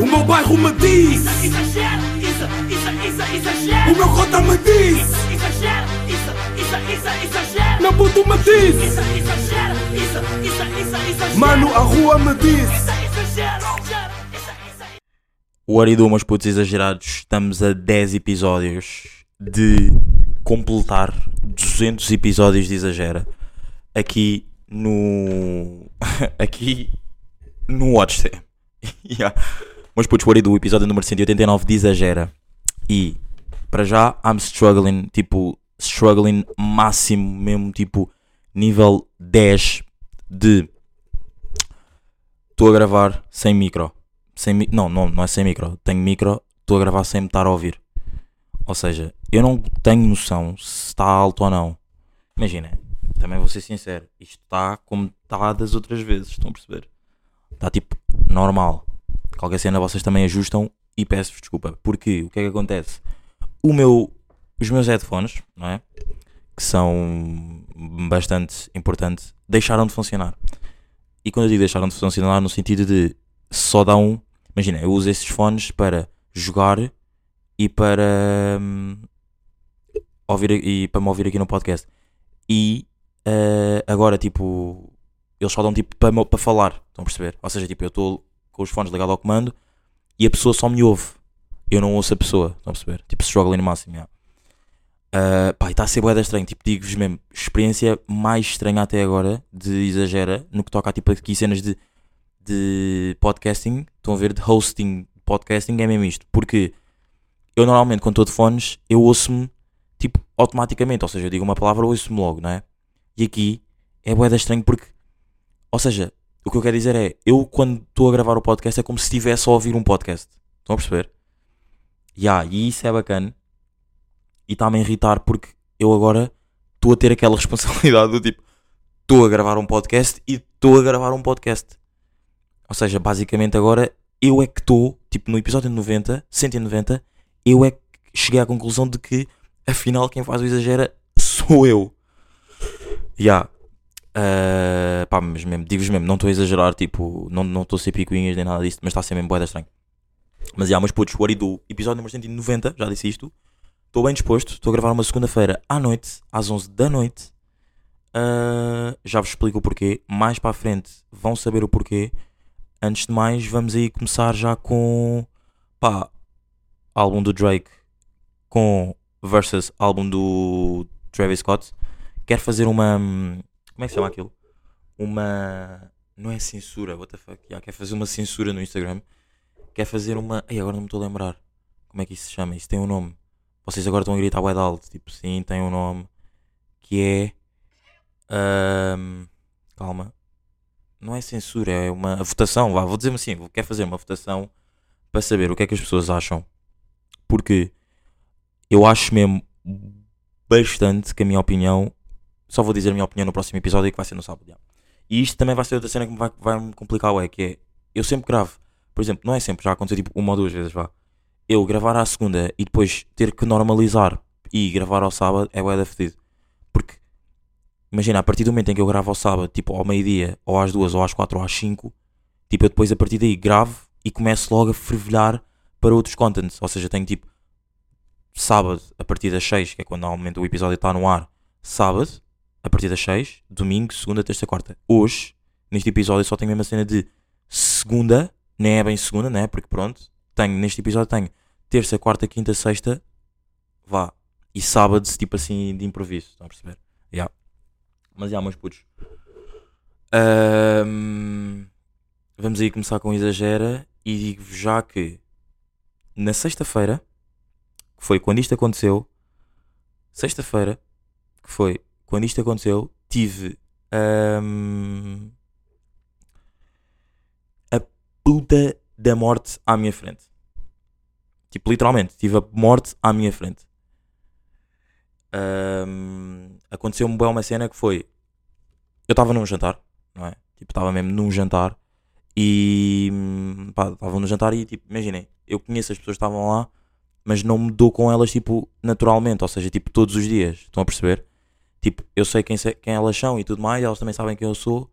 [0.00, 3.92] O meu bairro me diz Exagero, isso, isso, isso, exagero.
[3.92, 5.00] O meu cota me diz
[5.32, 7.82] Exagero, isso, isso, isso, exagero.
[7.82, 11.38] Meu puto me diz Isso, exagero, isso, isso, isso, exagero.
[11.38, 13.66] Mano, a rua me diz Isso, exagero,
[14.32, 14.84] isso, isso.
[15.66, 19.04] O Aridu, meus putos exagerados, estamos a 10 episódios
[19.40, 19.90] de
[20.42, 23.26] completar 200 episódios de Exagera
[23.94, 25.88] aqui no.
[26.38, 26.90] aqui
[27.68, 28.24] no Watch
[29.04, 29.34] yeah.
[29.96, 32.32] Meus putos, o Aridu, o episódio número 189 de Exagera.
[32.88, 33.16] E
[33.70, 38.10] para já, I'm struggling, tipo, struggling máximo mesmo, tipo,
[38.54, 39.82] nível 10
[40.28, 40.68] de.
[42.50, 43.92] Estou a gravar sem micro
[44.36, 45.76] sem mi- não, não, não é sem micro.
[45.84, 47.80] Tenho micro, estou a gravar sem me estar a ouvir.
[48.66, 51.76] Ou seja, eu não tenho noção se está alto ou não.
[52.36, 52.76] Imagina,
[53.20, 56.88] também vou ser sincero, isto está como está das outras vezes, estão a perceber?
[57.52, 57.96] Está tipo
[58.28, 58.84] normal.
[59.36, 61.78] Qualquer cena vocês também ajustam e peço-vos desculpa.
[61.82, 63.00] Porque o que é que acontece?
[63.62, 64.12] O meu,
[64.60, 65.80] os meus headphones, não é?
[66.56, 67.64] Que são
[68.08, 70.34] bastante importantes, deixaram de funcionar.
[71.24, 73.16] E quando eu digo deixaram de funcionar, no sentido de
[73.50, 74.20] só dá um.
[74.54, 76.78] Imagina, eu uso esses fones para jogar
[77.58, 78.98] e para hum,
[80.28, 81.86] ouvir e para me ouvir aqui no podcast.
[82.48, 82.86] E
[83.24, 84.92] eh, agora, tipo,
[85.40, 86.82] eles só dão tipo para, para falar.
[86.88, 87.36] Estão a perceber?
[87.42, 89.54] Ou seja, tipo, eu estou com os fones ligados ao comando
[90.18, 91.04] e a pessoa só me ouve.
[91.70, 92.54] Eu não ouço a pessoa.
[92.56, 93.04] Estão a perceber?
[93.08, 93.94] Tipo, struggling no máximo.
[93.94, 94.10] Yeah.
[95.14, 96.46] Uh, pá, está a ser boeda estranho.
[96.46, 101.10] Tipo, digo-vos mesmo, experiência mais estranha até agora de exagera no que toca a tipo
[101.12, 101.76] aqui cenas de
[102.44, 106.26] de podcasting, estão a ver, de hosting podcasting, é mesmo isto.
[106.30, 106.74] Porque
[107.56, 109.50] eu normalmente, quando estou de fones, eu ouço-me
[109.98, 111.04] tipo automaticamente.
[111.04, 112.62] Ou seja, eu digo uma palavra, ouço-me logo, não é?
[113.16, 113.62] E aqui
[114.02, 114.86] é boeda estranho porque,
[115.70, 116.12] ou seja,
[116.44, 118.98] o que eu quero dizer é, eu quando estou a gravar o podcast é como
[118.98, 120.28] se estivesse a ouvir um podcast.
[120.58, 121.10] Estão a perceber?
[122.16, 123.34] Yeah, e isso é bacana.
[124.46, 126.30] E está-me a irritar porque eu agora
[126.74, 128.42] estou a ter aquela responsabilidade do tipo,
[129.00, 131.78] estou a gravar um podcast e estou a gravar um podcast.
[132.68, 137.02] Ou seja, basicamente agora eu é que estou, tipo no episódio 90, 190,
[137.44, 137.78] eu é que
[138.14, 139.26] cheguei à conclusão de que
[139.66, 141.94] afinal quem faz o exagera sou eu.
[143.18, 143.48] Ya.
[144.14, 147.92] Ah, pá, mas mesmo, digo-vos mesmo, não estou a exagerar, tipo, não estou a ser
[147.92, 149.66] picuinhas nem nada disso, mas está a ser mesmo boeda estranho.
[150.56, 153.32] Mas já, mas putos, o do episódio número 190, já disse isto.
[153.86, 157.32] Estou bem disposto, estou a gravar uma segunda-feira à noite, às 11 da noite.
[158.12, 160.00] Ah, já vos explico o porquê.
[160.08, 162.12] Mais para a frente vão saber o porquê.
[162.80, 165.26] Antes de mais, vamos aí começar já com
[165.80, 166.08] pá,
[166.94, 167.70] álbum do Drake
[168.48, 171.72] com versus álbum do Travis Scott.
[172.26, 173.00] Quero fazer uma.
[173.74, 174.32] Como é que se chama aquilo?
[174.98, 175.92] Uma.
[176.16, 177.42] Não é censura, what the fuck?
[177.44, 179.00] Yeah, quer fazer uma censura no Instagram.
[179.74, 180.44] Quer fazer uma.
[180.48, 181.36] Ai, agora não me estou a lembrar.
[181.88, 182.56] Como é que isso se chama?
[182.56, 183.16] Isso tem um nome.
[183.66, 184.88] Vocês agora estão a gritar wide alto.
[184.88, 186.08] Tipo, sim, tem um nome.
[186.80, 187.32] Que
[188.30, 188.96] é.
[188.96, 189.26] hum,
[189.74, 190.14] calma
[191.04, 194.48] não é censura, é uma votação, vá, vou dizer assim, quer fazer uma votação
[195.12, 196.44] para saber o que é que as pessoas acham.
[197.28, 197.70] Porque
[198.70, 199.42] eu acho mesmo
[200.48, 201.92] bastante que a minha opinião,
[202.54, 204.46] só vou dizer a minha opinião no próximo episódio que vai ser no sábado.
[204.46, 204.56] já.
[205.10, 207.58] E isto também vai ser outra cena que vai, vai me complicar, é que é,
[207.92, 208.58] eu sempre gravo,
[208.94, 210.88] por exemplo, não é sempre, já aconteceu tipo uma ou duas vezes, vá.
[211.48, 214.20] Eu gravar à segunda e depois ter que normalizar
[214.52, 216.16] e gravar ao sábado é bué da fedido.
[216.72, 216.94] Porque
[217.90, 220.58] imagina, a partir do momento em que eu gravo ao sábado, tipo ao meio-dia, ou
[220.58, 221.92] às duas, ou às quatro, ou às cinco,
[222.48, 225.42] tipo eu depois a partir daí gravo e começo logo a fervilhar
[225.80, 226.62] para outros contents.
[226.62, 227.26] Ou seja, tenho tipo
[228.32, 231.28] sábado a partir das seis, que é quando normalmente o episódio está no ar,
[231.60, 232.22] sábado
[232.64, 234.76] a partir das seis, domingo, segunda, terça, quarta.
[234.88, 235.36] Hoje,
[235.70, 237.06] neste episódio, só tenho a mesma cena de
[237.46, 239.46] segunda, nem é bem segunda, né?
[239.46, 241.28] Porque pronto, tenho neste episódio tenho
[241.68, 243.02] terça, quarta, quinta, sexta,
[243.86, 244.10] vá,
[244.54, 246.78] e sábado, tipo assim, de improviso, estão a perceber?
[247.12, 247.30] Yeah.
[248.16, 248.82] Mas já, meus putos.
[250.10, 251.66] Ahm,
[252.38, 255.20] vamos aí começar com exagera e digo-vos já que
[256.16, 257.04] na sexta-feira,
[257.98, 259.06] que foi quando isto aconteceu,
[260.12, 260.80] sexta-feira,
[261.42, 263.58] que foi quando isto aconteceu, tive
[263.92, 265.30] ahm,
[267.70, 267.80] a
[268.22, 270.24] puta da morte à minha frente.
[271.50, 273.64] Tipo, literalmente, tive a morte à minha frente.
[275.32, 278.04] Ahm, Aconteceu-me bem uma cena que foi.
[279.06, 279.80] Eu estava num jantar,
[280.14, 280.32] não é?
[280.56, 281.76] Tipo, estava mesmo num jantar
[282.36, 283.10] e.
[283.12, 286.68] hum, pá, estava num jantar e, tipo, imaginem, eu conheço as pessoas que estavam lá,
[287.24, 290.62] mas não me dou com elas, tipo, naturalmente, ou seja, tipo, todos os dias.
[290.62, 291.24] Estão a perceber?
[291.84, 294.54] Tipo, eu sei quem, quem elas são e tudo mais, elas também sabem quem eu
[294.54, 294.90] sou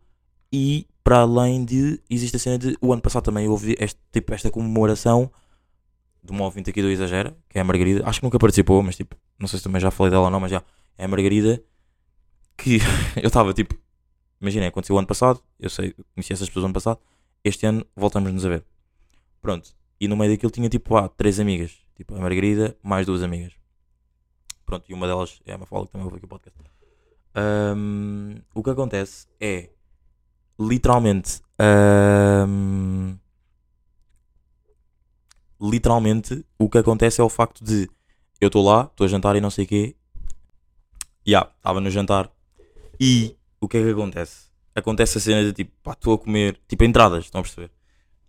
[0.52, 1.98] e para além de.
[2.10, 2.76] Existe a cena de.
[2.82, 5.32] O ano passado também houve este, tipo, esta comemoração
[6.22, 8.06] de uma ouvinte aqui do Exagera, que é a Margarida.
[8.06, 10.38] Acho que nunca participou, mas tipo, não sei se também já falei dela ou não,
[10.38, 10.62] mas já.
[10.98, 11.64] É a Margarida
[12.58, 12.76] que
[13.16, 13.74] eu estava tipo.
[14.38, 17.00] Imagina, aconteceu o ano passado, eu sei, conheci essas pessoas ano passado.
[17.42, 18.66] Este ano voltamos-nos a ver.
[19.40, 19.70] Pronto.
[19.98, 21.74] E no meio daquilo tinha tipo, ah, três amigas.
[21.96, 23.54] Tipo, a Margarida, mais duas amigas.
[24.66, 26.72] Pronto, e uma delas é a Mafalda que também ouve aqui o podcast.
[27.34, 29.70] Ahm, o que acontece é
[30.60, 33.16] literalmente ahm,
[35.60, 37.88] literalmente o que acontece é o facto de
[38.40, 39.96] eu estou lá, estou a jantar e não sei o quê.
[41.26, 42.30] Ya, estava no jantar.
[42.98, 44.50] E o que é que acontece?
[44.74, 47.70] Acontece a cena de tipo, pá, estou a comer, tipo, entradas, estão a perceber?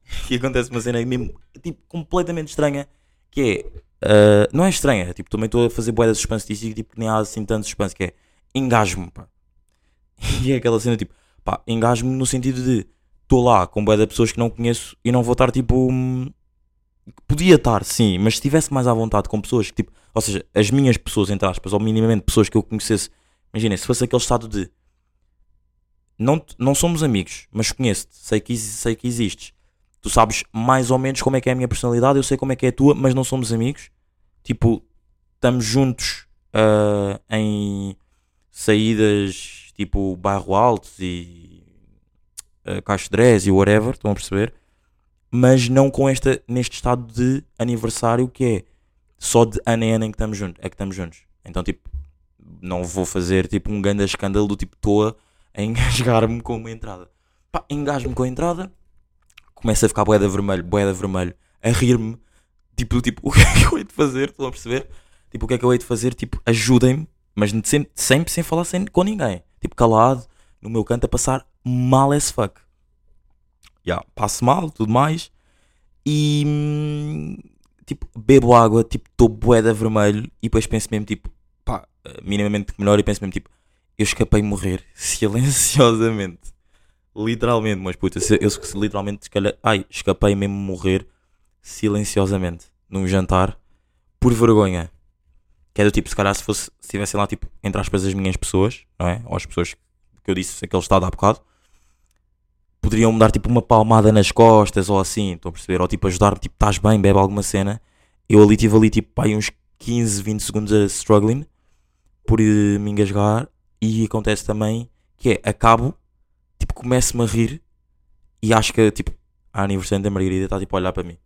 [0.29, 2.87] E acontece uma cena mesmo, tipo, completamente estranha,
[3.31, 6.65] que é, ah, não é estranha, tipo, também estou a fazer boeda de suspense disso
[6.65, 8.13] e tipo, nem há assim tanto suspense, que é,
[8.53, 9.27] engasgo-me, pá.
[10.43, 11.13] E é aquela cena tipo,
[11.43, 12.87] pá, engasgo-me no sentido de
[13.23, 15.89] estou lá com boeda de pessoas que não conheço e não vou estar tipo.
[15.91, 16.29] hum,
[17.27, 20.45] Podia estar, sim, mas se estivesse mais à vontade com pessoas que tipo, ou seja,
[20.53, 23.09] as minhas pessoas, entre aspas, ou minimamente pessoas que eu conhecesse,
[23.53, 24.69] imaginem, se fosse aquele estado de
[26.17, 29.51] não, não somos amigos, mas conheço-te, sei que, sei que existes,
[30.01, 32.53] tu sabes mais ou menos como é que é a minha personalidade, eu sei como
[32.53, 33.89] é que é a tua, mas não somos amigos,
[34.43, 34.81] tipo,
[35.35, 37.97] estamos juntos ah, em
[38.53, 41.63] saídas tipo bairro alto e
[42.67, 44.53] uh, Caixodrés e whatever, estão a perceber?
[45.31, 48.63] Mas não com esta, neste estado de aniversário que é
[49.17, 51.23] só de ano em ano em que estamos juntos, é que estamos juntos.
[51.43, 51.89] Então tipo,
[52.61, 55.17] não vou fazer tipo um grande escândalo do tipo toa
[55.51, 57.09] a engasgar-me com uma entrada.
[57.51, 58.71] Pá, engasgo-me com a entrada,
[59.55, 62.17] começa a ficar boeda vermelho, boeda vermelho, a rir-me,
[62.75, 64.29] tipo, tipo, o que é que eu hei de fazer?
[64.29, 64.87] Estão a perceber?
[65.31, 66.13] Tipo, o que é que eu hei de fazer?
[66.13, 69.43] Tipo, ajudem-me, mas sempre, sempre sem falar sem, com ninguém.
[69.59, 70.25] Tipo, calado,
[70.61, 72.61] no meu canto, a passar mal as fuck.
[73.85, 75.31] Já, passo mal, tudo mais.
[76.05, 77.37] E, hum,
[77.85, 80.23] tipo, bebo água, tipo, estou boeda vermelho.
[80.41, 81.29] E depois penso mesmo, tipo,
[81.65, 81.87] pá,
[82.23, 82.99] minimamente melhor.
[82.99, 83.49] E penso mesmo, tipo,
[83.97, 86.53] eu escapei morrer silenciosamente.
[87.15, 88.49] Literalmente, mas puta, eu
[88.81, 91.07] literalmente, se calhar, ai, escapei mesmo morrer
[91.61, 93.57] silenciosamente num jantar
[94.19, 94.91] por vergonha.
[95.73, 98.13] Que é do tipo, se calhar se fosse, se estivessem lá, tipo, entre aspas, as
[98.13, 99.21] minhas pessoas, não é?
[99.25, 99.73] Ou as pessoas
[100.23, 101.41] que eu disse aquele estado há bocado,
[102.81, 105.81] poderiam me dar tipo uma palmada nas costas ou assim, estão a perceber?
[105.81, 107.81] Ou tipo ajudar-me, tipo, estás bem, bebe alguma cena.
[108.29, 111.45] Eu ali tive ali tipo aí uns 15, 20 segundos a struggling
[112.25, 113.49] por eh, me engasgar
[113.81, 115.93] e acontece também que é, acabo,
[116.59, 117.61] tipo, começo-me a rir
[118.41, 119.11] e acho que tipo,
[119.51, 121.17] a aniversário da Margarida está tipo a olhar para mim.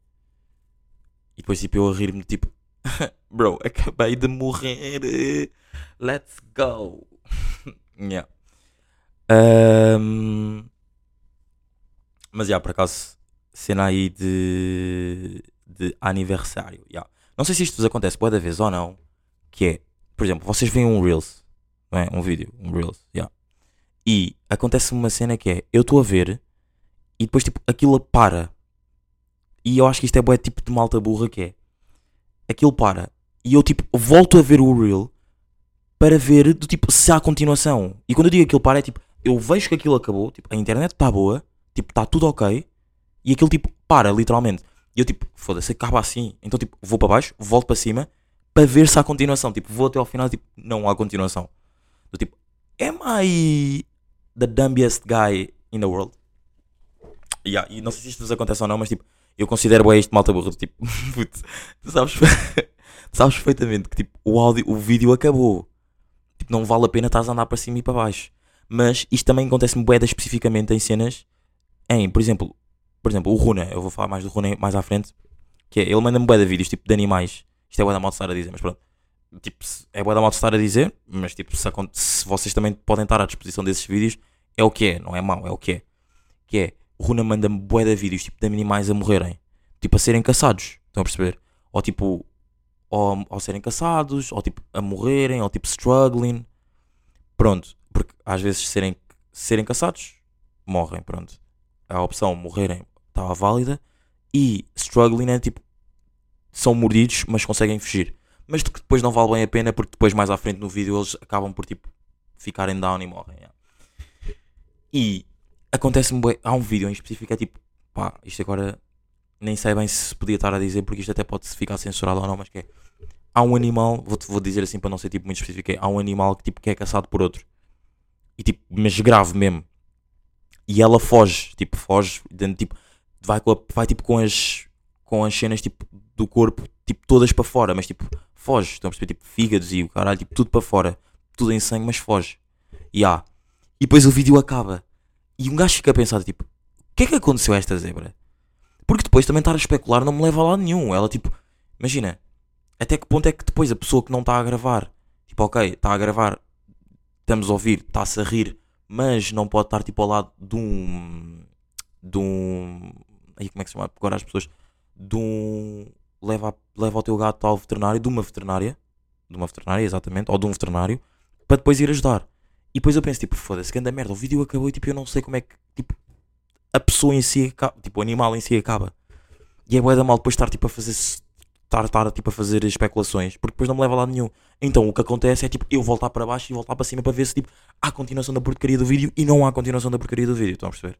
[1.35, 2.51] E depois tipo eu a rir-me tipo,
[3.29, 5.51] bro, acabei de morrer,
[5.99, 7.07] let's go.
[7.99, 8.27] yeah.
[9.29, 10.65] Ahm,
[12.31, 13.17] mas já, por acaso,
[13.53, 16.85] cena aí de, de aniversário.
[16.91, 17.05] já.
[17.37, 18.97] Não sei se isto vos acontece boa da vez ou não.
[19.51, 19.81] Que é,
[20.15, 21.43] por exemplo, vocês veem um Reels,
[21.91, 22.07] não é?
[22.11, 23.29] Um vídeo, um Reels, já.
[24.05, 26.41] E acontece uma cena que é, eu estou a ver
[27.19, 28.49] e depois tipo, aquilo para.
[29.65, 31.53] E eu acho que isto é bué tipo de malta burra que é.
[32.47, 33.09] Aquilo para.
[33.43, 35.11] E eu tipo, volto a ver o Reel
[35.97, 37.95] para ver do tipo se há continuação.
[38.07, 40.55] E quando eu digo aquilo para é tipo, eu vejo que aquilo acabou, tipo, a
[40.55, 42.65] internet está boa, tipo, está tudo ok,
[43.23, 44.63] e aquilo tipo para, literalmente.
[44.95, 46.33] E eu tipo, foda-se, acaba assim.
[46.41, 48.09] Então tipo, vou para baixo, volto para cima,
[48.53, 49.51] para ver se há continuação.
[49.51, 51.49] Tipo, vou até ao final, tipo, não há continuação.
[52.11, 52.37] Do tipo,
[52.81, 53.85] am I
[54.37, 56.11] the dumbest guy in the world?
[57.45, 59.03] Yeah, e não sei se isto vos acontece ou não, mas tipo,
[59.37, 60.49] eu considero bem isto malta burra.
[60.49, 60.73] do Tipo,
[61.81, 62.13] tu sabes,
[63.11, 65.69] sabes perfeitamente que tipo, o áudio, o vídeo acabou.
[66.37, 68.31] Tipo, não vale a pena estás a andar para cima e para baixo.
[68.69, 71.25] Mas isto também acontece-me boeda especificamente em cenas
[71.89, 72.55] em, por exemplo,
[73.01, 75.13] por exemplo, o Runa, eu vou falar mais do Runa mais à frente,
[75.69, 77.45] que é, ele manda-me boeda vídeos tipo de animais.
[77.69, 78.79] Isto é boeda mal de estar a dizer, mas pronto.
[79.41, 83.21] Tipo, é boeda mal estar a dizer, mas tipo, se, se vocês também podem estar
[83.21, 84.17] à disposição desses vídeos,
[84.55, 85.81] é o que é, não é mau, é o que é.
[86.47, 89.39] Que é, Runa manda-me boeda vídeos tipo de animais a morrerem,
[89.79, 91.39] tipo a serem caçados, estão a perceber?
[91.71, 92.25] Ou tipo,
[92.89, 96.45] ou, ou serem caçados, ou tipo a morrerem, ou tipo struggling.
[97.35, 98.95] Pronto, porque às vezes serem,
[99.31, 100.15] serem caçados,
[100.65, 101.39] morrem, pronto.
[101.87, 103.79] A opção morrerem estava válida
[104.33, 105.61] e struggling é tipo,
[106.51, 108.15] são mordidos, mas conseguem fugir.
[108.47, 110.69] Mas de que depois não vale bem a pena porque depois mais à frente no
[110.69, 111.89] vídeo eles acabam por tipo
[112.37, 113.35] ficarem down e morrem.
[113.35, 113.53] yeah.
[114.93, 115.25] E
[115.77, 117.59] acontece-me, bué- há um vídeo em específico, é tipo,
[117.93, 118.79] pá, isto agora
[119.41, 122.27] nem sei bem se podia estar a dizer porque isto até pode ficar censurado ou
[122.27, 122.65] não, mas que é,
[123.33, 125.87] há um animal, vou, vou dizer assim para não ser tipo muito específico, é, há
[125.87, 127.45] um animal que tipo que é caçado por outro.
[128.37, 129.63] E tipo, mas grave mesmo.
[130.67, 132.75] e ela foge, tipo, foge, dentro, tipo,
[133.21, 134.65] vai, com a- vai tipo com as,
[135.03, 138.05] com as cenas tipo, do corpo, tipo, todas para fora, mas tipo,
[138.35, 140.99] foge, estão a perceber, tipo, fígados e o caralho, tipo, tudo para fora,
[141.37, 142.37] tudo em sangue, mas foge.
[142.93, 143.23] E há.
[143.79, 144.83] E depois o vídeo acaba.
[145.39, 146.47] E um gajo fica a pensar, tipo, o
[146.95, 148.15] que é que aconteceu a esta zebra?
[148.87, 150.95] Porque depois também estar a especular não me leva a lado nenhum.
[150.95, 151.31] Ela, tipo,
[151.79, 152.19] imagina,
[152.79, 154.91] até que ponto é que depois a pessoa que não está a gravar,
[155.27, 156.39] tipo, ok, está a gravar,
[157.19, 161.43] estamos a ouvir, está-se a rir, mas não pode estar, tipo, ao lado de um.
[162.01, 162.93] de um.
[163.35, 163.91] Aí como é que se chama?
[163.95, 164.49] Agora as pessoas.
[164.95, 165.85] de um.
[166.21, 168.77] leva, leva o teu gato ao veterinário, de uma veterinária,
[169.29, 170.99] de uma veterinária, exatamente, ou de um veterinário,
[171.47, 172.27] para depois ir ajudar.
[172.73, 175.05] E depois eu penso, tipo, foda-se, anda merda, o vídeo acabou e tipo, eu não
[175.05, 175.95] sei como é que, tipo,
[176.71, 178.93] a pessoa em si acaba, tipo, o animal em si acaba.
[179.69, 182.63] E é bué da mal depois estar, tipo, a fazer, estar, estar, tipo, a fazer
[182.63, 184.29] especulações, porque depois não me leva a lado nenhum.
[184.61, 187.11] Então o que acontece é, tipo, eu voltar para baixo e voltar para cima para
[187.11, 187.49] ver se, tipo,
[187.81, 190.69] há continuação da porcaria do vídeo e não há continuação da porcaria do vídeo, estão
[190.69, 190.97] a perceber?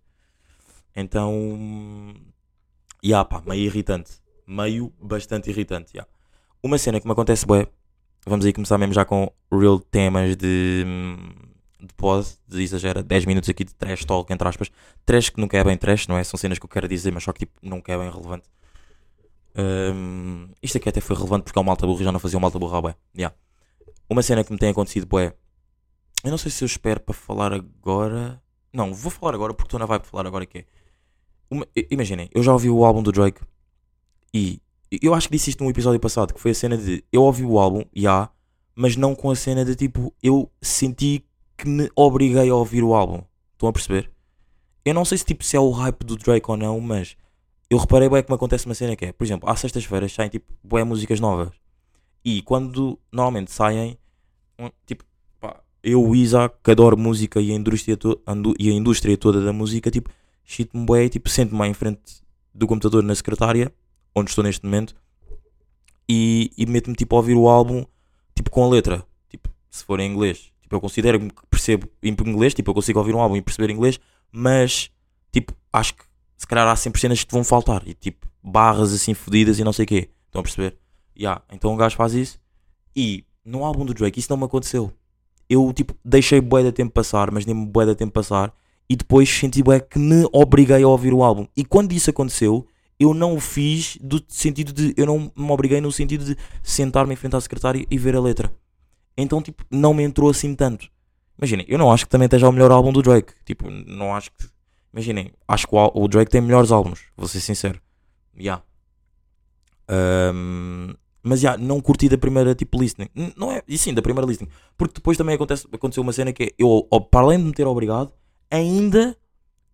[0.96, 1.32] Então,
[3.04, 4.14] e yeah, pá, meio irritante,
[4.46, 6.10] meio bastante irritante, yeah.
[6.64, 7.68] Uma cena que me acontece, bué,
[8.26, 10.84] vamos aí começar mesmo já com real temas de,
[11.80, 14.70] de pod, de exagera, 10 minutos aqui de trash talk, entre aspas.
[15.06, 16.24] Trash que nunca é bem trash, não é?
[16.24, 18.46] São cenas que eu quero dizer, mas só que tipo, nunca é bem relevante.
[19.56, 22.42] Hum, isto aqui até foi relevante porque é um malta burro já não fazia um
[22.42, 22.96] malta burro, bué.
[23.18, 23.36] Yeah.
[24.10, 25.34] Uma cena que me tem acontecido, bué.
[26.24, 28.42] Eu não sei se eu espero para falar agora.
[28.72, 30.66] Não, vou falar agora porque na vibe de falar agora que é.
[31.50, 33.42] Uma- Imaginem, eu já ouvi o álbum do Drake
[34.34, 34.62] e
[35.02, 37.44] eu acho que disse isto num episódio passado, que foi a cena de eu ouvi
[37.44, 38.30] o álbum, já,
[38.76, 41.26] mas não com a cena de tipo, eu senti
[41.58, 43.24] que me obriguei a ouvir o álbum.
[43.54, 44.12] Estão a perceber?
[44.86, 47.18] Eu não sei se tipo se é o hype do Drake ou não, mas
[47.70, 50.30] eu reparei bem que me acontece uma cena que é, por exemplo, às sextas-feiras saem
[50.30, 51.50] tipo bué músicas novas.
[52.24, 53.98] E quando normalmente saem,
[54.86, 55.04] tipo,
[55.40, 58.22] pá, eu, o Isaac, que adoro música e a indústria, to-
[58.60, 60.10] e a indústria toda da música, tipo,
[60.44, 62.22] shit-me bué, tipo, sento-me em frente
[62.54, 63.74] do computador na secretária,
[64.16, 64.96] onde estou neste momento,
[66.10, 67.86] e, e meto-me tipo a ouvir o álbum,
[68.34, 70.52] tipo, com a letra, tipo, se for em inglês.
[70.68, 73.98] Tipo, eu considero que percebo inglês, tipo, eu consigo ouvir um álbum e perceber inglês,
[74.30, 74.92] mas,
[75.32, 76.04] tipo, acho que
[76.36, 79.64] se calhar há sempre cenas que te vão faltar, e tipo, barras assim fodidas e
[79.64, 80.10] não sei o quê.
[80.26, 80.78] Estão a perceber?
[81.18, 82.38] Yeah, então um gajo faz isso,
[82.94, 84.92] e no álbum do Drake isso não me aconteceu.
[85.50, 88.54] Eu, tipo, deixei bué de tempo passar, mas nem bué de tempo passar,
[88.90, 91.48] e depois senti bué que me obriguei a ouvir o álbum.
[91.56, 92.68] E quando isso aconteceu,
[93.00, 94.94] eu não o fiz do sentido de.
[94.98, 98.20] Eu não me obriguei no sentido de sentar-me em frente à secretária e ver a
[98.20, 98.52] letra.
[99.18, 100.88] Então, tipo, não me entrou assim tanto.
[101.38, 103.34] Imaginem, eu não acho que também esteja o melhor álbum do Drake.
[103.46, 104.48] Tipo, não acho que.
[104.94, 107.80] Imaginem, acho que o, o Drake tem melhores álbuns, vou ser sincero.
[108.40, 108.62] Ya.
[109.88, 110.94] Ahm,
[111.24, 113.10] mas já, não curti da primeira tipo listening.
[113.36, 114.50] Não é, e sim, da primeira listening.
[114.78, 117.68] Porque depois também acontece, aconteceu uma cena que é, eu, para além de me ter
[117.68, 118.14] obrigado,
[118.50, 119.16] ainda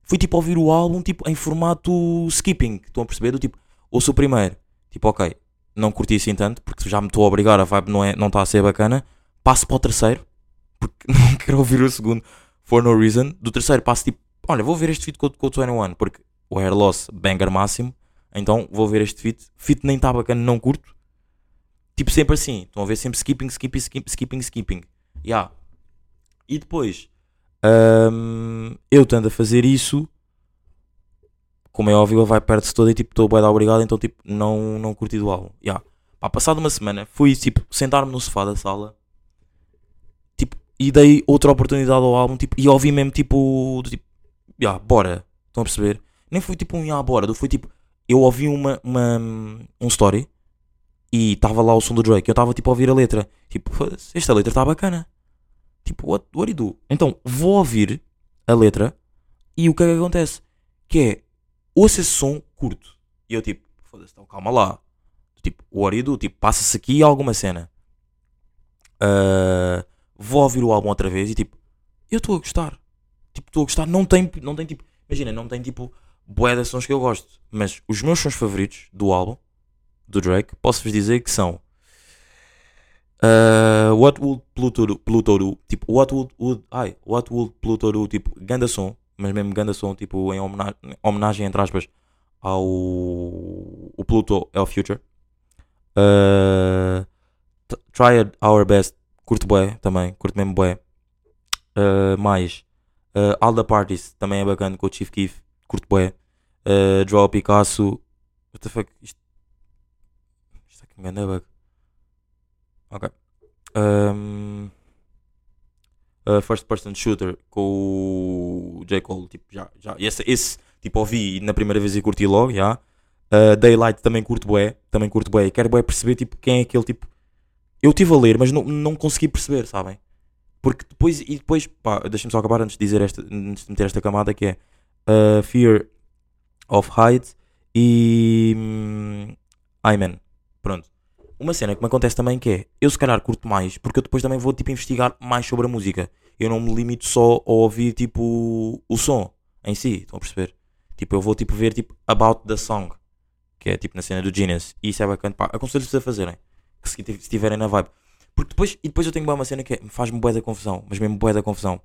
[0.04, 1.92] fui tipo ouvir o álbum tipo, em formato
[2.30, 2.82] skipping.
[2.86, 3.32] Estão a perceber?
[3.32, 3.58] Do tipo,
[3.92, 4.56] ouço o primeiro,
[4.90, 5.36] tipo, ok,
[5.76, 8.30] não curti assim tanto, porque já me estou a obrigar, a vibe não está não
[8.30, 9.06] tá a ser bacana.
[9.44, 10.26] Passo para o terceiro,
[10.80, 12.24] porque não quero ouvir o segundo,
[12.64, 13.34] for no reason.
[13.42, 16.60] Do terceiro passo tipo, olha, vou ver este feat com, com o 21, porque o
[16.60, 17.94] Hair Loss, banger máximo.
[18.34, 19.48] Então vou ver este feat.
[19.58, 20.96] Feat nem está bacana, não curto.
[21.96, 22.64] Tipo, sempre assim.
[22.64, 24.82] Estão a ver sempre skipping, skipping, skipping, skipping, skipping.
[25.26, 25.52] Yeah.
[26.48, 27.10] E depois,
[28.12, 30.08] hum, eu tendo a fazer isso,
[31.72, 34.94] como é óbvio, vai perto-se toda e tipo, estou bem obrigado, então tipo, não, não
[34.94, 35.50] curti do álbum.
[35.64, 35.84] Yeah.
[36.32, 38.96] Passado uma semana, fui tipo, sentar-me no sofá da sala,
[40.88, 44.04] e dei outra oportunidade ao álbum, tipo, e ouvi mesmo tipo, do tipo,
[44.62, 45.26] yeah, bora.
[45.48, 46.02] Estão a perceber?
[46.30, 47.70] Nem foi tipo um yeah, bora, foi tipo,
[48.08, 49.18] eu ouvi uma, uma
[49.80, 50.28] um story
[51.12, 52.30] e estava lá o som do Drake.
[52.30, 53.30] Eu estava tipo a ouvir a letra.
[53.50, 53.72] Tipo,
[54.14, 55.08] esta letra está bacana.
[55.86, 56.80] Tipo, what, what do you do?
[56.90, 58.02] Então, vou ouvir
[58.46, 58.98] a letra
[59.56, 60.42] e o que é que acontece?
[60.88, 61.22] Que é,
[61.74, 62.98] ouço esse som curto.
[63.30, 64.80] E eu tipo, foda-se, então calma lá.
[65.42, 66.18] Tipo, what do you do?
[66.18, 67.70] Tipo, passa-se aqui alguma cena.
[69.00, 69.86] Ah,
[70.24, 71.58] vou ouvir o álbum outra vez e tipo,
[72.10, 72.80] eu estou a gostar.
[73.34, 73.86] Tipo, estou a gostar.
[73.86, 75.92] Não tem, não tem tipo, imagina, não tem tipo
[76.26, 77.40] bué de sons que eu gosto.
[77.52, 79.36] Mas os meus sons favoritos do álbum,
[80.08, 81.60] do Drake, posso-vos dizer que são
[83.24, 88.08] uh, What Would Pluto Pluto Do, tipo, What Would, would, ai, What Would Pluto Do,
[88.08, 91.88] tipo, ganda som, mas mesmo ganda som, tipo, em homena- homenagem, entre aspas,
[92.42, 95.00] ao o Pluto é o Future.
[95.96, 97.06] Uh,
[97.92, 98.96] Try Our Best,
[99.34, 100.80] curto bué também, curto mesmo bué.
[101.76, 102.64] Uh, mais,
[103.16, 106.14] uh, All the Parties, também é bacana, com o Chief Keef, curto bué.
[106.66, 108.00] Uh, Draw Picasso,
[108.54, 109.20] what the fuck, isto,
[110.70, 111.46] isto aqui me engana bug.
[112.92, 113.10] Ok.
[113.76, 114.70] Um,
[116.28, 119.02] uh, First Person Shooter com o J.
[119.02, 119.28] Cole.
[119.28, 119.96] Tipo, já, já.
[119.98, 122.78] Esse, esse tipo, ouvi na primeira vez e curti logo, já.
[123.32, 125.50] Uh, Daylight também curto bué, também curto bué.
[125.50, 127.08] Quero bué perceber, tipo, quem é aquele tipo.
[127.84, 130.00] Eu estive a ler, mas não, não consegui perceber, sabem?
[130.62, 133.86] Porque depois, e depois, pá, deixa-me só acabar antes de dizer esta, antes de meter
[133.86, 134.58] esta camada que é
[135.06, 135.88] uh, Fear
[136.70, 137.36] of Height
[137.76, 139.36] e hum,
[139.84, 140.18] Ayman.
[140.62, 140.90] Pronto.
[141.38, 144.04] Uma cena que me acontece também que é, eu se calhar curto mais, porque eu
[144.04, 146.10] depois também vou tipo investigar mais sobre a música.
[146.40, 149.30] Eu não me limito só a ouvir tipo o som
[149.62, 150.56] em si, estão a perceber?
[150.96, 152.94] Tipo, eu vou tipo ver tipo about the song,
[153.60, 156.38] que é tipo na cena do Genius, e isso é bacana, pá, aconselho-vos a fazerem,
[156.90, 157.90] se estiverem na vibe.
[158.36, 161.00] Porque depois, e depois eu tenho uma cena que é, faz-me bué da confusão, mas
[161.00, 161.80] mesmo bué da confusão.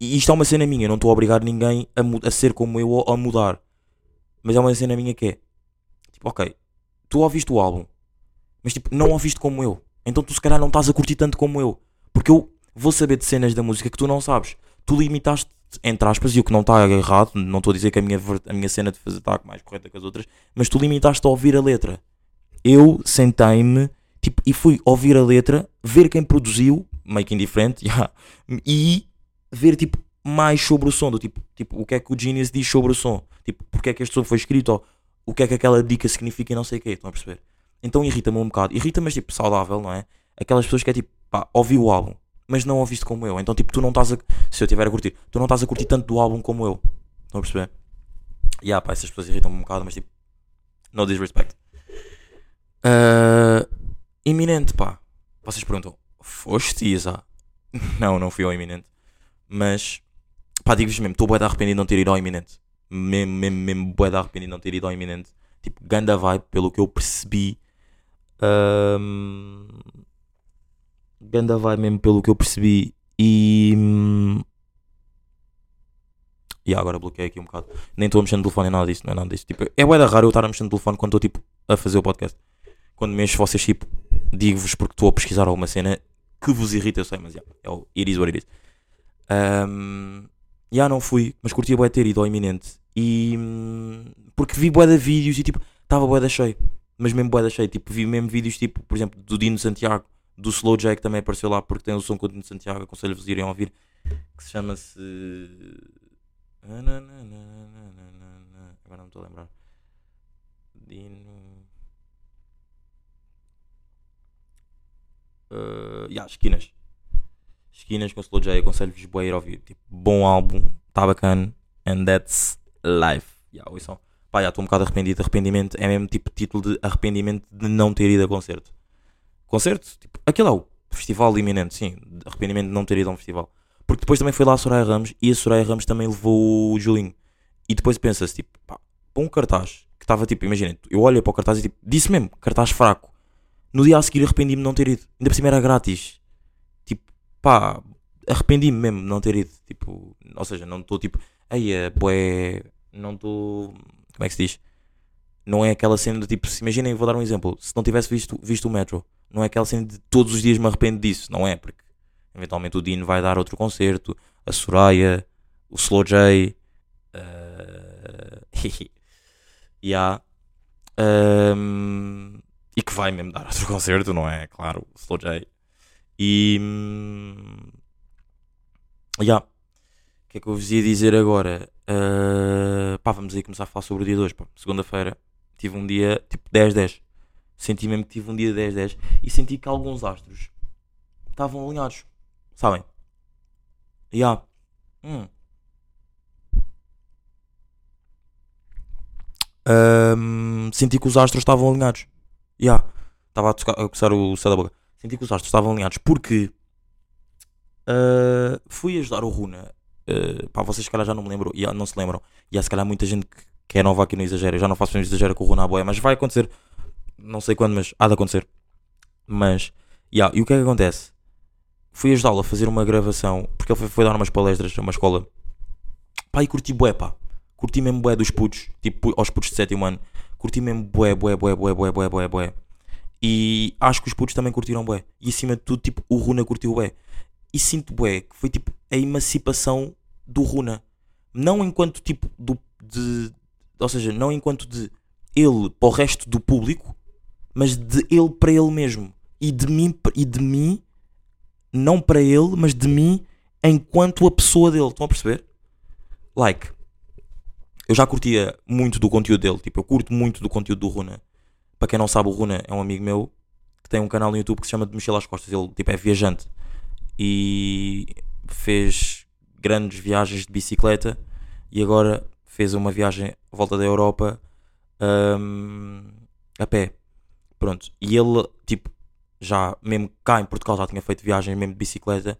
[0.00, 2.78] E isto é uma cena minha, não estou a obrigar ninguém a, a ser como
[2.78, 3.60] eu ou a mudar.
[4.42, 5.38] Mas é uma cena minha que é,
[6.12, 6.54] tipo, ok,
[7.08, 7.84] tu ouviste o álbum,
[8.62, 9.82] mas tipo, não ouviste como eu.
[10.06, 11.80] Então tu se calhar não estás a curtir tanto como eu.
[12.12, 14.56] Porque eu vou saber de cenas da música que tu não sabes.
[14.86, 15.50] Tu limitaste,
[15.82, 18.20] entre aspas, e o que não está errado, não estou a dizer que a minha,
[18.46, 21.30] a minha cena de fazer está mais correta que as outras, mas tu limitaste a
[21.30, 22.00] ouvir a letra.
[22.64, 23.90] Eu sentei-me
[24.28, 28.10] tipo, e fui ouvir a letra, ver quem produziu, meio que indiferente, yeah,
[28.66, 29.06] e
[29.50, 32.50] ver tipo mais sobre o som, do tipo, tipo, o que é que o Genius
[32.50, 34.84] diz sobre o som, tipo, porque é que este som foi escrito, ou
[35.24, 37.40] o que é que aquela dica significa e não sei o quê, estão a perceber?
[37.82, 40.04] Então irrita-me um bocado, irrita-me, mas tipo, saudável, não é?
[40.36, 42.14] Aquelas pessoas que é tipo, pá, ouvi o álbum,
[42.46, 44.18] mas não ouviste como eu, então tipo, tu não estás a,
[44.50, 46.80] se eu estiver a curtir, tu não estás a curtir tanto do álbum como eu,
[47.24, 47.70] estão a perceber?
[48.62, 50.08] E yeah, pá, essas pessoas irritam-me um bocado, mas tipo,
[50.92, 51.54] no disrespect.
[52.82, 53.66] Ah,
[54.28, 54.98] iminente, pá.
[55.42, 57.22] Vocês perguntam, foste Isa?
[58.00, 58.86] Não, não fui ao iminente.
[59.48, 60.00] Mas,
[60.64, 62.58] pá, digo-vos mesmo, estou bué de arrependido de não ter ido ao iminente.
[62.90, 65.30] Mesmo, mesmo, mesmo bué de arrependido de não ter ido ao iminente.
[65.62, 67.58] Tipo, ganda vibe, pelo que eu percebi.
[68.40, 69.68] Ahm,
[71.20, 72.94] ganda vibe mesmo, pelo que eu percebi.
[73.18, 73.74] E...
[73.76, 74.42] hum,
[76.64, 77.66] E agora bloqueei aqui um bocado.
[77.96, 79.46] Nem estou a mexer no telefone, é nada disso, não é nada disso.
[79.46, 81.98] Tipo, é bué raro eu estar a mexer no telefone quando estou, tipo, a fazer
[81.98, 82.38] o podcast.
[82.94, 83.86] Quando mexo, vocês, tipo,
[84.32, 85.98] digo-vos porque estou a pesquisar alguma cena
[86.40, 88.46] que vos irrita, eu sei, mas já, é o it is what it is.
[89.30, 90.28] Um,
[90.70, 92.78] já não fui, mas curtia bué ter ido ao iminente.
[92.94, 94.04] E hum,
[94.36, 96.56] porque vi bué de vídeos e tipo, estava bué da cheio.
[96.96, 100.04] Mas mesmo bué da cheio, tipo, vi mesmo vídeos tipo, por exemplo, do Dino Santiago,
[100.36, 102.82] do Slow J que também apareceu lá porque tem o som com o Dino Santiago,
[102.82, 103.72] aconselho-vos a irem a ouvir,
[104.36, 104.98] que se chama-se.
[106.62, 106.82] Agora
[108.98, 109.48] não me estou a lembrar.
[110.86, 111.57] Dino.
[115.50, 116.70] Uh, yeah, esquinas.
[117.72, 119.58] Esquinas com Slow J, aconselho-vos bué a ir ouvir.
[119.58, 121.54] Tipo, bom álbum, tá bacana.
[121.86, 123.26] And that's life.
[123.52, 123.98] Yeah, ouçam.
[124.30, 125.22] Pá, já estou um bocado arrependido.
[125.22, 128.72] Arrependimento é mesmo tipo título de arrependimento de não ter ido a concerto.
[129.46, 129.88] Concerto?
[129.98, 131.96] Tipo, aquele é o festival iminente, sim.
[132.26, 133.50] Arrependimento de não ter ido a um festival.
[133.86, 136.78] Porque depois também foi lá a Soraya Ramos e a Soraya Ramos também levou o
[136.78, 137.14] Julinho.
[137.66, 138.78] E depois pensa-se, tipo, pá,
[139.14, 142.12] para um cartaz que estava tipo, imaginem, eu olho para o cartaz e tipo, disse
[142.12, 143.10] mesmo, cartaz fraco.
[143.78, 145.02] No dia a seguir arrependi-me de não ter ido.
[145.20, 146.20] Ainda por cima era grátis.
[146.84, 147.80] Tipo, pá,
[148.28, 149.50] arrependi-me mesmo de não ter ido.
[149.68, 151.16] Tipo, ou seja, não estou tipo,
[151.48, 153.68] aí é boé, não estou.
[153.68, 154.60] Como é que se diz?
[155.46, 157.56] Não é aquela cena de tipo, se imaginem, vou dar um exemplo.
[157.60, 160.58] Se não tivesse visto, visto o Metro, não é aquela cena de todos os dias
[160.58, 161.54] me arrependo disso, não é?
[161.54, 161.84] Porque
[162.34, 165.24] eventualmente o Dino vai dar outro concerto, a Soraya,
[165.70, 166.56] o Slow J.
[167.14, 168.44] Uh...
[169.80, 170.20] yeah.
[170.98, 172.37] Um,
[172.78, 174.46] e que vai mesmo dar outro concerto, não é?
[174.46, 175.44] Claro, Slow J.
[176.16, 176.58] E.
[176.60, 177.72] hum,
[179.20, 179.44] Yeah.
[179.44, 181.68] O que é que eu vos ia dizer agora?
[181.90, 184.32] Uh, pá, vamos aí começar a falar sobre o dia de hoje.
[184.34, 184.46] pá.
[184.54, 185.18] Segunda-feira
[185.56, 187.00] tive um dia tipo 10-10.
[187.56, 190.50] Senti mesmo que tive um dia 10-10 e senti que alguns astros
[191.30, 192.04] estavam alinhados.
[192.54, 192.84] Sabem?
[194.14, 194.40] Yeah.
[195.02, 195.26] Hum.
[199.66, 202.06] Ahm, senti que os astros estavam alinhados.
[202.60, 202.84] Yeah.
[203.28, 204.72] Estava a, a coçar o céu da boca.
[204.96, 206.50] Senti que os astros estavam alinhados porque
[207.88, 209.74] ah, fui ajudar o Runa.
[210.06, 212.20] Ah, pá, vocês se calhar já não me lembram, e não se lembram.
[212.52, 214.56] E há se calhar muita gente que, que é nova aqui no Exagero.
[214.56, 216.50] Eu já não faço um exagero com o Runa à boia, mas vai acontecer.
[217.16, 218.46] Não sei quando, mas há de acontecer.
[219.26, 219.72] Mas,
[220.14, 221.12] yeah, e o que é que acontece?
[221.90, 224.90] Fui ajudá-lo a fazer uma gravação, porque ele foi, foi dar umas palestras a uma
[224.90, 225.26] escola.
[226.30, 227.14] Pá, e curti bué, pá.
[227.56, 229.98] Curti mesmo bué dos putos, tipo aos putos de sétimo ano.
[230.38, 232.54] Curti mesmo bué, bué, bué, bué, bué, bué, bué, bué.
[233.20, 235.04] E acho que os putos também curtiram bué.
[235.20, 236.92] E acima de tudo, tipo, o Runa curtiu bué.
[237.52, 239.94] E sinto bué que foi tipo a emancipação
[240.26, 240.82] do Runa.
[241.34, 243.32] Não enquanto tipo do, de.
[243.78, 244.90] Ou seja, não enquanto de
[245.34, 246.94] ele para o resto do público,
[247.54, 249.12] mas de ele para ele mesmo.
[249.40, 250.82] E de mim, e de mim
[251.72, 253.24] não para ele, mas de mim
[253.62, 254.88] enquanto a pessoa dele.
[254.88, 255.44] Estão a perceber?
[256.36, 256.70] Like,
[257.88, 259.58] eu já curtia muito do conteúdo dele.
[259.58, 261.22] Tipo, eu curto muito do conteúdo do Runa.
[261.78, 263.32] Para quem não sabe, o Runa é um amigo meu
[263.82, 265.50] que tem um canal no YouTube que se chama De Mochila às Costas.
[265.50, 266.46] Ele, tipo, é viajante.
[267.18, 268.06] E
[268.46, 269.26] fez
[269.58, 271.18] grandes viagens de bicicleta.
[271.72, 274.38] E agora fez uma viagem à volta da Europa
[275.00, 276.10] hum,
[276.58, 276.92] a pé.
[277.58, 277.90] Pronto.
[278.00, 278.90] E ele, tipo,
[279.40, 282.38] já mesmo cá em Portugal já tinha feito viagens mesmo de bicicleta.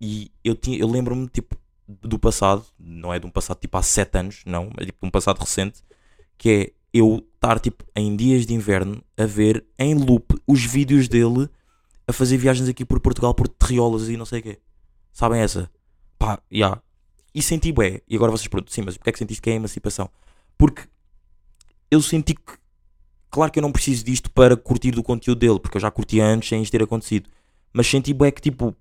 [0.00, 3.82] E eu, tinha, eu lembro-me, tipo, do passado, não é de um passado tipo há
[3.82, 5.82] 7 anos, não, é tipo de um passado recente,
[6.38, 11.08] que é eu estar tipo em dias de inverno a ver em loop os vídeos
[11.08, 11.48] dele
[12.06, 14.58] a fazer viagens aqui por Portugal por terriolas e não sei o quê.
[15.12, 15.70] Sabem essa?
[16.18, 16.66] Pá, já.
[16.66, 16.82] Yeah.
[17.34, 18.00] E senti bué.
[18.08, 20.08] E agora vocês perguntam, sim, mas porquê é que sentiste que é a emancipação?
[20.56, 20.88] Porque
[21.90, 22.58] eu senti que,
[23.30, 26.20] claro que eu não preciso disto para curtir do conteúdo dele, porque eu já curti
[26.20, 27.28] antes sem isto ter acontecido.
[27.72, 28.74] Mas senti bué que tipo,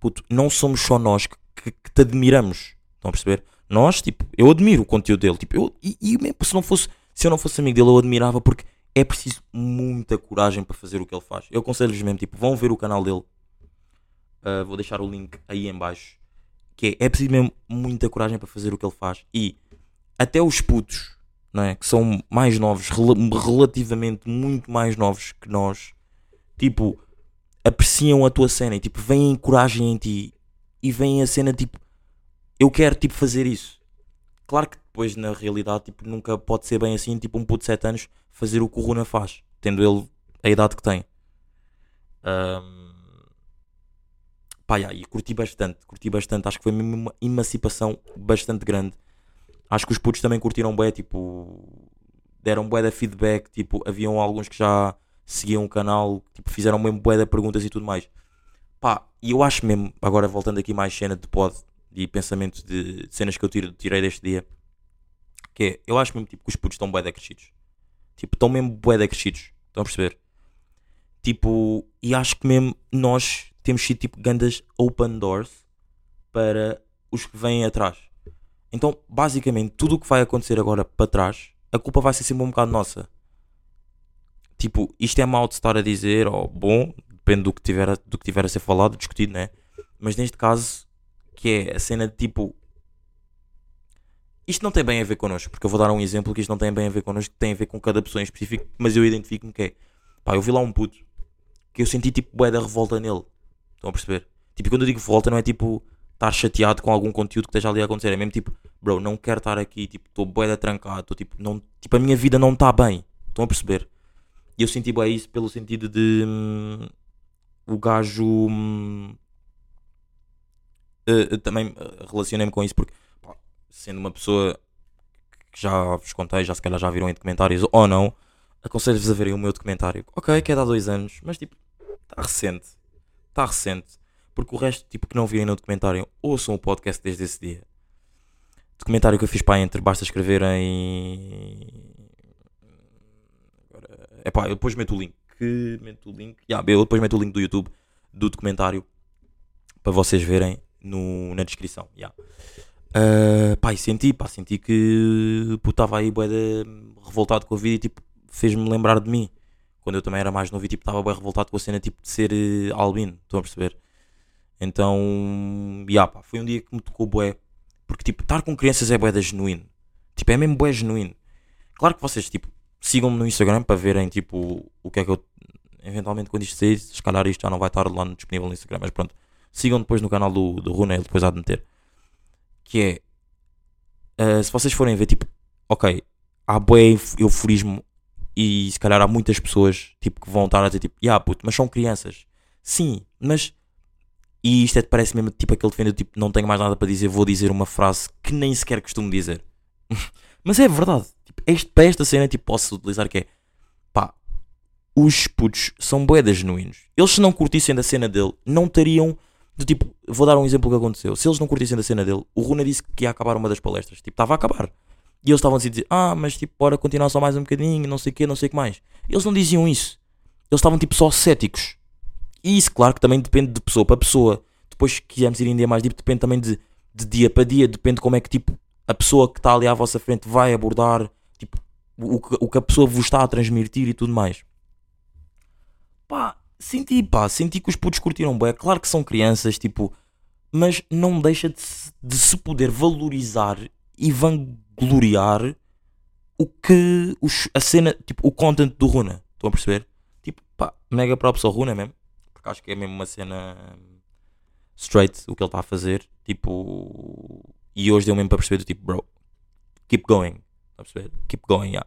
[0.00, 2.74] puto, não somos só nós que que, que, te admiramos.
[2.94, 3.44] Estão a perceber?
[3.68, 5.36] Nós, tipo, eu admiro o conteúdo dele.
[5.36, 7.98] Tipo, eu, e, e mesmo se, não fosse, se eu não fosse amigo dele, eu
[7.98, 11.46] admirava porque é preciso muita coragem para fazer o que ele faz.
[11.50, 13.22] Eu aconselho-vos mesmo, tipo, vão ver o canal dele.
[14.42, 16.16] Uh, vou deixar o link aí em baixo.
[16.76, 19.24] Que é, é preciso mesmo muita coragem para fazer o que ele faz.
[19.32, 19.56] E
[20.18, 21.16] até os putos,
[21.52, 21.74] não é?
[21.74, 25.92] Que são mais novos, rel relativamente muito mais novos que nós,
[26.58, 26.98] tipo,
[27.64, 30.34] apreciam a tua cena e tipo, veem coragem em ti
[30.82, 31.78] e vem a cena tipo,
[32.58, 33.80] eu quero tipo fazer isso.
[34.46, 37.66] Claro que depois na realidade tipo, nunca pode ser bem assim, tipo um puto de
[37.66, 40.08] 7 anos fazer o que o Runa faz, tendo ele
[40.42, 41.04] a idade que tem.
[42.24, 42.92] Um...
[44.66, 48.94] Pá, yeah, e curti bastante, curti bastante, acho que foi mesmo uma emancipação bastante grande.
[49.68, 51.90] Acho que os putos também curtiram bem, tipo,
[52.42, 57.00] deram bué da feedback, tipo, haviam alguns que já seguiam o canal, tipo, fizeram mesmo
[57.00, 58.08] bué da perguntas e tudo mais.
[58.82, 61.54] Pá, e eu acho mesmo, agora voltando aqui mais cena de pod
[61.92, 64.44] e pensamento de, de cenas que eu tiro, tirei deste dia,
[65.54, 67.52] que é, eu acho mesmo tipo, que os putos estão bué crescidos.
[68.16, 69.52] Tipo, estão mesmo bué crescidos.
[69.68, 70.18] Estão a perceber?
[71.22, 75.64] Tipo, e acho que mesmo nós temos sido tipo grandes open doors
[76.32, 77.96] para os que vêm atrás.
[78.72, 82.42] Então, basicamente, tudo o que vai acontecer agora para trás, a culpa vai ser sempre
[82.42, 83.08] um bocado nossa.
[84.58, 86.92] Tipo, isto é mal de estar a dizer, ou bom,
[87.24, 89.50] depende do que tiver a, do que tiver a ser falado, discutido, né?
[89.98, 90.86] Mas neste caso,
[91.34, 92.54] que é a cena de tipo.
[94.46, 96.50] Isto não tem bem a ver connosco, porque eu vou dar um exemplo que isto
[96.50, 98.96] não tem bem a ver connosco, tem a ver com cada pessoa em específico, mas
[98.96, 99.72] eu identifico-me que é.
[100.24, 100.96] Pá, eu vi lá um puto
[101.72, 103.22] que eu senti tipo bué da revolta nele.
[103.76, 104.26] Estão a perceber?
[104.54, 105.82] Tipo, quando eu digo revolta, não é tipo
[106.14, 108.12] estar chateado com algum conteúdo que esteja ali a acontecer.
[108.12, 111.36] É mesmo tipo, bro, não quero estar aqui, tipo, estou bué da trancado, estou tipo,
[111.38, 113.04] não, tipo, a minha vida não está bem.
[113.28, 113.88] Estão a perceber?
[114.58, 116.24] E eu senti bué isso pelo sentido de.
[117.66, 118.48] O gajo.
[121.08, 123.34] Uh, também eh, relacionei-me com isso porque, pá,
[123.68, 124.58] sendo uma pessoa
[125.50, 128.14] que já vos contei, já se calhar já viram em documentários ou não,
[128.62, 130.04] aconselho-vos a verem o meu documentário.
[130.14, 131.56] Ok, que é de há dois anos, mas tipo,
[132.08, 132.68] está recente.
[133.28, 134.00] Está recente.
[134.34, 137.62] Porque o resto, tipo, que não virem no documentário, ouçam o podcast desde esse dia.
[138.78, 141.92] Documentário que eu fiz para entre, basta escrever em.
[144.32, 146.36] Pá, eu depois meto o link que meto o link.
[146.48, 147.68] Yeah, eu depois meto o link do YouTube
[148.12, 148.84] do documentário
[149.82, 151.88] para vocês verem no, na descrição.
[151.96, 152.14] Yeah.
[152.90, 156.28] Uh, pá, senti, pá, senti que estava aí bué
[157.04, 158.00] revoltado com a vida e tipo,
[158.30, 159.28] fez-me lembrar de mim.
[159.80, 162.00] Quando eu também era mais novo e tipo, estava bem revoltado com a cena tipo,
[162.00, 163.76] de ser uh, albino, estão a perceber?
[164.60, 167.36] Então, yeah, pá, foi um dia que me tocou bué.
[167.84, 169.64] Porque tipo, estar com crianças é bué da genuíno.
[170.14, 171.16] Tipo, é mesmo bué genuíno.
[171.74, 172.48] Claro que vocês, tipo,
[172.82, 175.24] sigam-me no Instagram para verem tipo o que é que eu
[175.82, 178.78] eventualmente quando isto sair, se calhar isto já não vai estar lá disponível no Instagram,
[178.80, 179.14] mas pronto,
[179.50, 181.64] sigam depois no canal do, do Rune, ele depois há de meter.
[182.64, 183.02] Que
[184.18, 185.26] é, uh, se vocês forem ver, tipo,
[185.68, 186.02] ok,
[186.46, 187.84] há bué euforismo
[188.36, 191.44] e se calhar há muitas pessoas, tipo, que vão estar a dizer, tipo, yeah, puto,
[191.44, 192.24] mas são crianças.
[192.62, 193.52] Sim, mas...
[194.44, 197.06] E isto é, parece mesmo, tipo, aquele defendendo, tipo, não tenho mais nada para dizer,
[197.06, 199.44] vou dizer uma frase que nem sequer costumo dizer.
[200.42, 201.06] mas é verdade.
[201.34, 203.26] Tipo, este, para esta cena, tipo, posso utilizar que é
[204.94, 206.78] os putos são boedas genuínos.
[206.96, 209.16] Eles, se não curtissem da cena dele, não teriam.
[209.56, 211.14] Do tipo, vou dar um exemplo que aconteceu.
[211.14, 213.60] Se eles não curtissem da cena dele, o Runa disse que ia acabar uma das
[213.60, 214.00] palestras.
[214.00, 214.70] Tipo, estava a acabar.
[215.24, 217.98] E eles estavam a dizer, ah, mas tipo, bora continuar só mais um bocadinho, não
[217.98, 218.82] sei o que, não sei o que mais.
[219.08, 219.98] Eles não diziam isso.
[220.50, 221.76] Eles estavam tipo só céticos.
[222.42, 224.42] E isso, claro, que também depende de pessoa para pessoa.
[224.68, 226.58] Depois, que quisermos ir dia mais deep, depende também de,
[226.94, 227.68] de dia para dia.
[227.68, 230.52] Depende de como é que tipo a pessoa que está ali à vossa frente vai
[230.52, 231.08] abordar
[231.96, 234.44] o, que, o que a pessoa vos está a transmitir e tudo mais
[236.06, 238.52] pá, senti, pá, senti que os putos curtiram bem.
[238.52, 239.92] Claro que são crianças, tipo,
[240.50, 243.58] mas não deixa de se, de se poder valorizar
[243.96, 245.56] e vangloriar
[246.38, 249.22] o que os- a cena, tipo, o content do Runa.
[249.34, 249.86] Estão a perceber?
[250.22, 251.94] Tipo, pá, mega props ao Runa mesmo.
[252.32, 253.98] Porque acho que é mesmo uma cena hum,
[254.76, 256.06] straight o que ele está a fazer.
[256.24, 259.04] Tipo, e hoje deu mesmo para perceber do tipo, bro,
[259.88, 260.36] keep going.
[260.72, 261.10] Estão a perceber?
[261.28, 261.86] Keep going, yeah.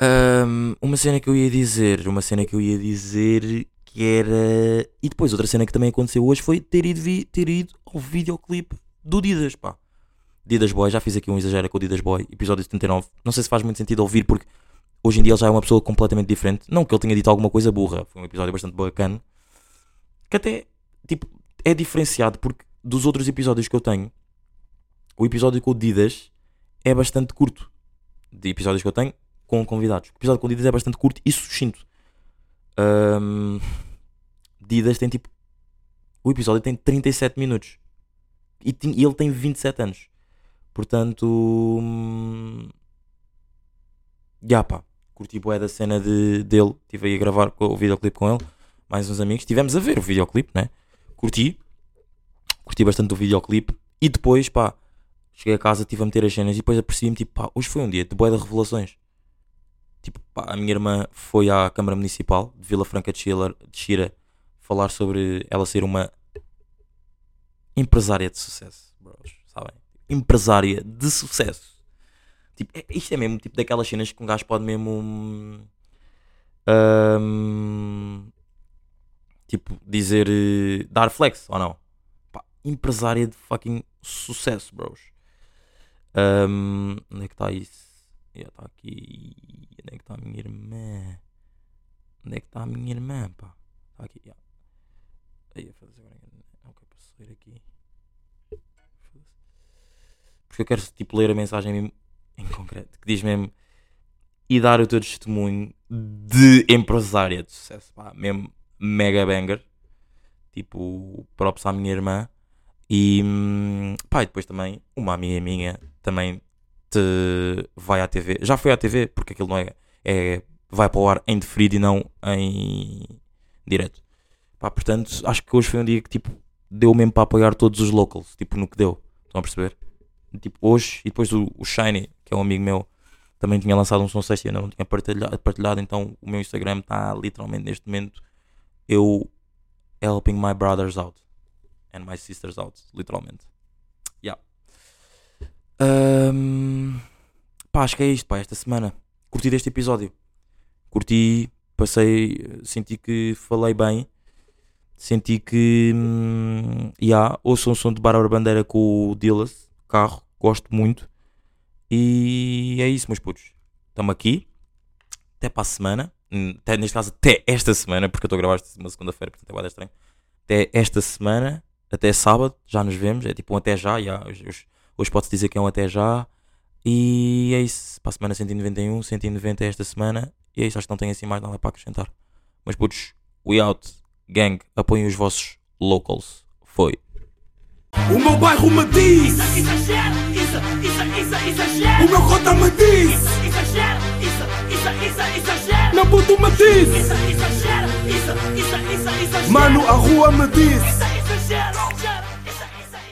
[0.00, 4.88] Hum, uma cena que eu ia dizer, uma cena que eu ia dizer que era.
[5.02, 8.00] E depois outra cena que também aconteceu hoje foi ter ido, vi- ter ido ao
[8.00, 9.76] videoclipe do Didas, pá.
[10.44, 13.06] Didas Boy, já fiz aqui um exagero com o Didas Boy, episódio 79.
[13.24, 14.44] Não sei se faz muito sentido ouvir porque
[15.04, 16.64] hoje em dia ele já é uma pessoa completamente diferente.
[16.68, 19.20] Não que ele tenha dito alguma coisa burra, foi um episódio bastante bacana.
[20.28, 20.66] Que até,
[21.06, 21.28] tipo,
[21.64, 24.10] é diferenciado porque dos outros episódios que eu tenho,
[25.16, 26.31] o episódio com o Didas
[26.84, 27.70] é bastante curto.
[28.32, 29.12] De episódios que eu tenho
[29.46, 30.08] com convidados.
[30.10, 31.84] O episódio com Didas é bastante curto e sucinto.
[32.76, 33.58] Ahm,
[34.66, 35.28] Didas tem tipo.
[36.24, 37.78] O episódio tem 37 minutos.
[38.64, 40.08] E, tin- e ele tem 27 anos.
[40.72, 41.26] Portanto.
[41.26, 42.68] hum,
[44.42, 44.82] Já pá.
[45.14, 46.74] Curti bué da cena de, dele.
[46.84, 48.44] Estive aí a gravar o videoclipe com ele.
[48.88, 49.42] Mais uns amigos.
[49.42, 50.70] Estivemos a ver o videoclipe, né?
[51.16, 51.58] Curti.
[52.64, 53.74] Curti bastante o videoclipe.
[54.00, 54.74] E depois, pá.
[55.34, 57.82] Cheguei a casa, estive a meter as cenas e depois apercebi-me, tipo, pá, hoje foi
[57.82, 58.96] um dia de bué de revelações.
[60.02, 63.78] Tipo, pá, a minha irmã foi à Câmara Municipal de Vila Franca de Xira, de
[63.78, 64.14] Xira
[64.60, 66.12] falar sobre ela ser uma
[67.76, 69.72] empresária de sucesso, bros, sabem?
[70.08, 71.72] Empresária de sucesso.
[72.54, 74.90] Tipo, é- isto é mesmo tipo daquelas cenas que um gajo pode mesmo.
[76.66, 78.30] hum,
[79.46, 80.28] tipo, dizer.
[80.28, 81.76] eh, dar flex ou não?
[82.30, 85.00] Pá, empresária de fucking sucesso, bros.
[86.14, 88.10] Hum, onde é que está isso?
[88.34, 89.34] Está aqui.
[89.82, 91.18] Onde é que está a minha irmã?
[92.24, 93.54] Onde é que está a minha irmã, pá?
[93.92, 94.34] Está aqui, já.
[95.54, 96.20] Aí, eu fazer agora.
[96.64, 97.62] Ok, posso ler aqui.
[100.48, 101.92] Porque eu quero tipo ler a mensagem mesmo
[102.36, 103.50] em concreto, que diz mesmo
[104.48, 109.64] e dar o teu testemunho de empresária de sucesso, pá, mesmo mega banger.
[110.52, 112.28] Tipo, props à minha irmã.
[112.94, 116.42] E hum, pá, e depois também uma amiga minha também
[116.90, 117.00] te
[117.74, 118.36] vai à TV.
[118.42, 119.74] Já foi à TV, porque aquilo não é,
[120.04, 123.02] é vai para o ar em deferido e não em
[123.66, 124.02] direto.
[124.58, 126.30] Pá, portanto, acho que hoje foi um dia que tipo
[126.70, 129.02] deu mesmo para apoiar todos os locals, tipo no que deu.
[129.24, 129.74] Estão a perceber?
[130.38, 132.86] Tipo, hoje, e depois o, o Shiny, que é um amigo meu,
[133.38, 136.40] também tinha lançado um som sexy e eu não tinha partilhado, partilhado, então o meu
[136.40, 138.22] Instagram está literalmente neste momento
[138.86, 139.30] eu
[140.00, 141.21] helping my brothers out
[141.92, 143.44] and my sisters out, literalmente.
[144.24, 144.40] Yeah.
[145.78, 147.00] Ahm,
[147.70, 148.94] pá, acho que é isto, pá, esta semana.
[149.30, 150.12] Curti deste episódio.
[150.90, 154.06] Curti, passei, senti que falei bem.
[154.96, 155.92] Senti que.
[155.94, 161.10] Hum, yeah, um som de Bárbara Bandeira com o Dillas, carro, gosto muito.
[161.90, 163.52] E é isso, meus putos.
[163.88, 164.46] Estamos aqui.
[165.38, 166.12] Até para a semana.
[166.30, 169.30] Hum, Até, neste caso, até esta semana, porque eu estou a gravar esta uma segunda-feira,
[169.30, 169.90] portanto é estranho.
[170.44, 173.26] Até esta semana, até sábado, já nos vemos.
[173.26, 173.98] É tipo um até já.
[173.98, 174.44] yeah, hoje
[174.96, 176.26] hoje, pode-se dizer que é um até já.
[176.84, 178.00] E é isso.
[178.00, 180.32] Para a semana 191, 190 é esta semana.
[180.56, 182.10] E é isso, acho que não tenho assim mais nada para acrescentar.
[182.64, 183.14] Mas putos,
[183.46, 183.88] we out.
[184.28, 186.44] Gang, apoiem os vossos locals.
[186.64, 186.94] Foi.
[188.10, 192.06] O meu bairro me diz, Exagero, isso, isso, isso, exagero.
[192.06, 195.94] o meu cota me diz, Exagero, isso, isso, isso, exagero.
[195.94, 199.52] meu puto me diz, Isso, exagero, isso, isso, isso, exagero.
[199.52, 201.21] mano a rua me diz.